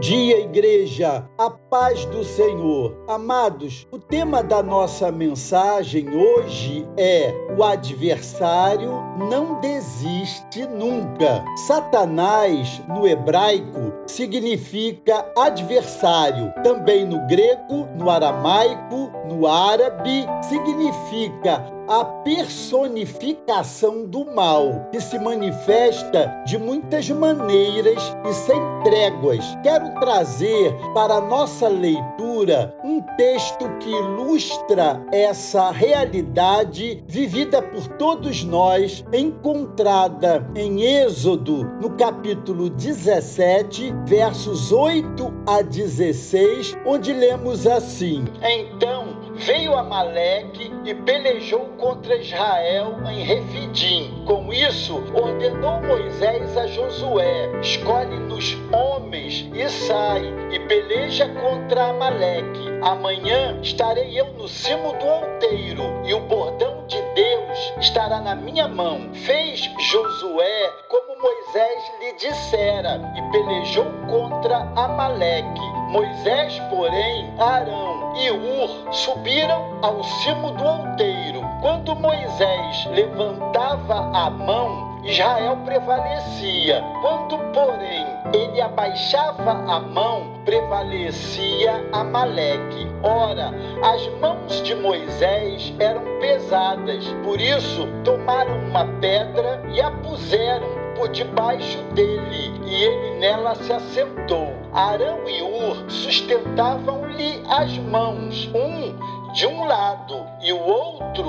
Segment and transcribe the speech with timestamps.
[0.00, 1.28] dia, igreja.
[1.36, 3.04] A paz do Senhor.
[3.06, 11.44] Amados, o tema da nossa mensagem hoje é: o adversário não desiste nunca.
[11.66, 16.52] Satanás, no hebraico, significa adversário.
[16.64, 26.44] Também no grego, no aramaico, no árabe, significa a personificação do mal, que se manifesta
[26.46, 29.44] de muitas maneiras e sem tréguas.
[29.60, 38.44] Quero trazer para a nossa leitura um texto que ilustra essa realidade vivida por todos
[38.44, 48.99] nós, encontrada em Êxodo, no capítulo 17, versos 8 a 16, onde lemos assim: Então
[49.40, 54.24] veio Amaleque e pelejou contra Israel em Refidim.
[54.26, 60.22] Com isso, ordenou Moisés a Josué: escolhe-nos homens e sai
[60.52, 62.68] e peleja contra Amaleque.
[62.82, 68.68] Amanhã estarei eu no cimo do outeiro e o bordão de Deus estará na minha
[68.68, 69.12] mão.
[69.14, 75.60] Fez Josué como Moisés lhe dissera e pelejou contra Amaleque.
[75.90, 81.42] Moisés, porém, Arão e Ur subiram ao cimo do outeiro.
[81.60, 86.82] Quando Moisés levantava a mão, Israel prevalecia.
[87.02, 92.88] Quando, porém, ele abaixava a mão, prevalecia Amaleque.
[93.02, 100.79] Ora, as mãos de Moisés eram pesadas, por isso tomaram uma pedra e a puseram
[101.08, 104.54] debaixo dele, e ele nela se assentou.
[104.72, 111.24] Arão e Ur sustentavam-lhe as mãos, um de um lado e o outro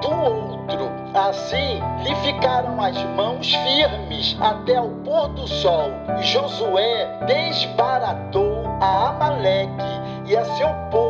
[0.00, 0.90] do outro.
[1.14, 5.90] Assim lhe ficaram as mãos firmes até o pôr do sol.
[6.18, 9.70] E Josué desbaratou a Amaleque
[10.26, 11.05] e a seu povo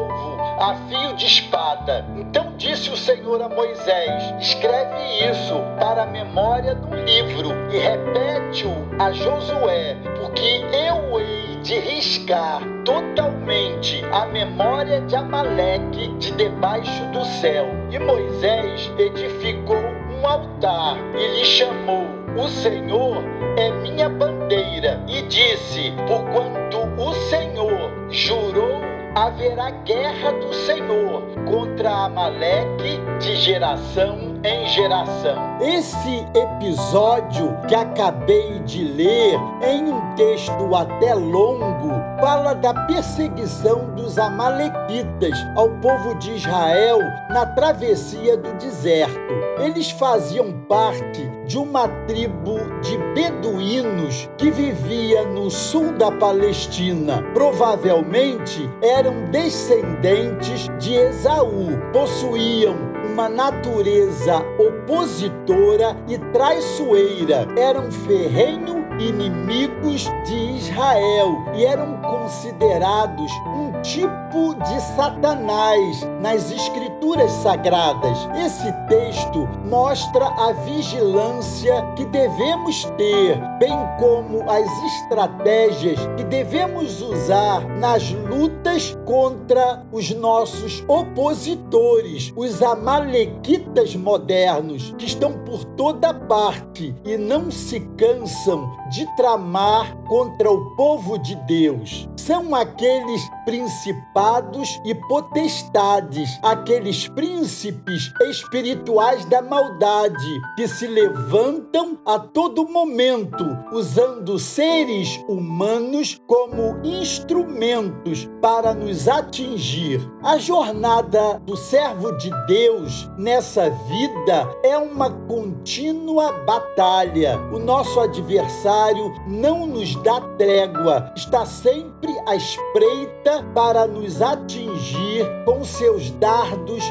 [0.59, 2.05] a fio de espada.
[2.17, 8.75] Então disse o Senhor a Moisés: Escreve isso para a memória do livro e repete-o
[8.99, 17.25] a Josué, porque eu hei de riscar totalmente a memória de Amaleque de debaixo do
[17.25, 17.67] céu.
[17.91, 22.07] E Moisés edificou um altar e lhe chamou:
[22.37, 23.23] O Senhor
[23.57, 25.03] é minha bandeira.
[25.09, 34.67] E disse: Porquanto o Senhor jurou haverá guerra do Senhor contra Amaleque de geração em
[34.69, 35.59] geração.
[35.59, 41.89] Esse episódio que acabei de ler em um texto até longo
[42.21, 46.99] fala da perseguição dos amalequitas ao povo de Israel
[47.31, 49.33] na travessia do deserto.
[49.59, 57.23] Eles faziam parte de uma tribo de beduínos que vivia no sul da Palestina.
[57.33, 62.75] Provavelmente eram descendentes de Esaú, possuíam
[63.13, 67.47] uma natureza opositora e traiçoeira.
[67.57, 78.19] Eram ferrenho inimigos de Israel e eram considerados um tipo de Satanás nas escrituras sagradas.
[78.45, 87.67] Esse texto mostra a vigilância que devemos ter, bem como as estratégias que devemos usar
[87.79, 97.17] nas lutas contra os nossos opositores, os amalequitas modernos, que estão por toda parte e
[97.17, 102.09] não se cansam de tramar contra o povo de Deus.
[102.27, 112.69] São aqueles principados e potestades, aqueles príncipes espirituais da maldade que se levantam a todo
[112.69, 120.01] momento, usando seres humanos como instrumentos para nos atingir.
[120.21, 127.39] A jornada do servo de Deus nessa vida é uma contínua batalha.
[127.53, 135.65] O nosso adversário não nos dá trégua, está sempre à espreita para nos atingir com
[135.65, 136.85] seus dardos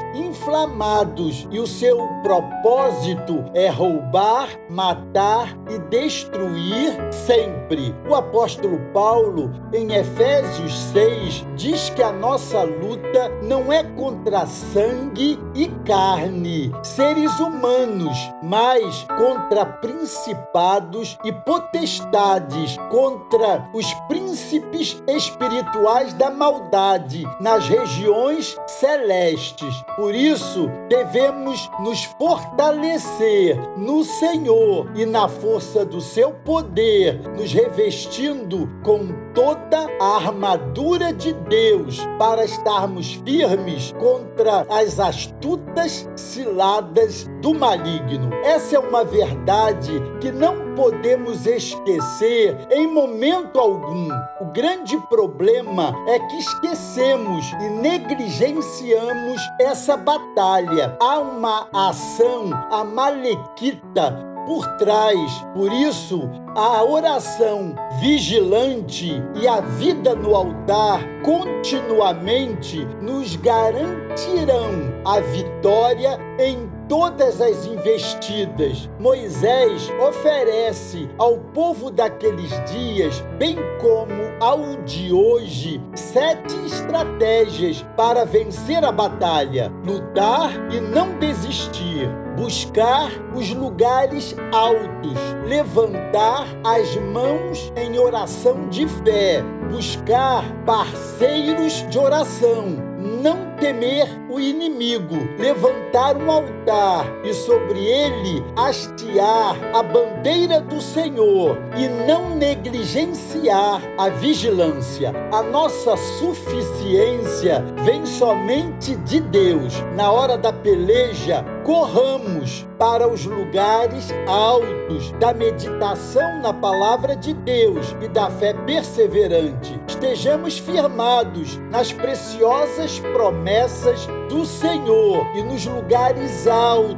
[0.45, 7.95] inflamados, e o seu propósito é roubar, matar e destruir sempre.
[8.07, 15.39] O apóstolo Paulo, em Efésios 6, diz que a nossa luta não é contra sangue
[15.55, 27.23] e carne, seres humanos, mas contra principados e potestades, contra os príncipes espirituais da maldade
[27.39, 29.83] nas regiões celestes.
[29.95, 30.34] Por isso,
[30.89, 39.87] devemos nos fortalecer no Senhor e na força do seu poder, nos revestindo com toda
[39.99, 48.33] a armadura de Deus para estarmos firmes contra as astutas ciladas do maligno.
[48.45, 49.91] Essa é uma verdade
[50.21, 54.07] que não podemos esquecer em momento algum.
[54.39, 60.95] O grande problema é que esquecemos e negligenciamos essa batalha.
[60.99, 65.45] Há uma ação amalequita por trás.
[65.53, 76.19] Por isso, a oração vigilante e a vida no altar continuamente nos garantirão a vitória
[76.39, 78.89] em todas as investidas.
[78.99, 88.83] Moisés oferece ao povo daqueles dias, bem como ao de hoje, sete estratégias para vencer
[88.83, 95.17] a batalha: lutar e não desistir buscar os lugares altos,
[95.47, 99.41] levantar as mãos em oração de fé,
[99.71, 102.75] buscar parceiros de oração,
[103.59, 111.87] temer o inimigo, levantar um altar e sobre ele hastear a bandeira do Senhor e
[112.07, 115.13] não negligenciar a vigilância.
[115.31, 119.75] A nossa suficiência vem somente de Deus.
[119.95, 127.95] Na hora da peleja, corramos para os lugares altos da meditação na palavra de Deus
[128.01, 129.79] e da fé perseverante.
[129.87, 136.94] Estejamos firmados nas preciosas promessas do Senhor e nos lugares altos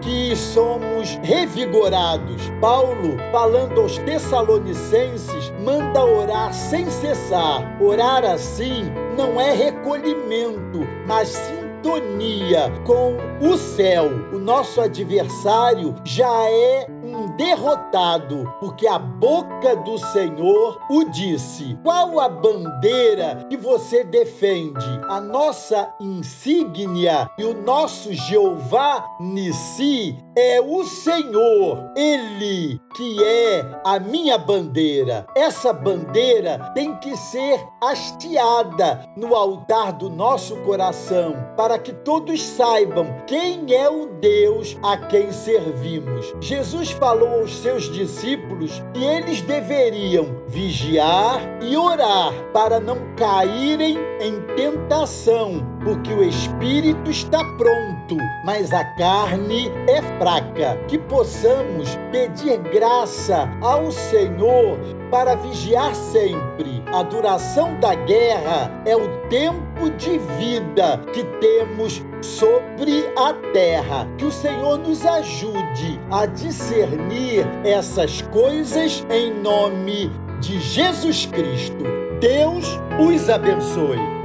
[0.00, 2.50] que somos revigorados.
[2.60, 7.80] Paulo, falando aos Tessalonicenses, manda orar sem cessar.
[7.82, 14.10] Orar assim não é recolhimento, mas sim sintonia com o céu.
[14.32, 21.78] O nosso adversário já é um derrotado, porque a boca do Senhor o disse.
[21.82, 24.84] Qual a bandeira que você defende?
[25.08, 33.98] A nossa insígnia e o nosso Jeová Nissi é o Senhor, Ele que é a
[33.98, 35.26] minha bandeira.
[35.36, 43.06] Essa bandeira tem que ser hasteada no altar do nosso coração, para que todos saibam
[43.26, 46.34] quem é o Deus a quem servimos.
[46.40, 54.40] Jesus falou aos seus discípulos que eles deveriam vigiar e orar para não caírem em
[54.56, 60.76] tentação, porque o espírito está pronto, mas a carne é fraca.
[60.88, 64.76] Que possamos pedir graça ao Senhor
[65.12, 66.82] para vigiar sempre.
[66.92, 74.08] A duração da guerra é o tempo de vida que temos sobre a terra.
[74.18, 80.10] Que o Senhor nos ajude a discernir essas coisas em nome
[80.40, 81.84] de Jesus Cristo.
[82.20, 82.66] Deus
[82.98, 84.15] os abençoe.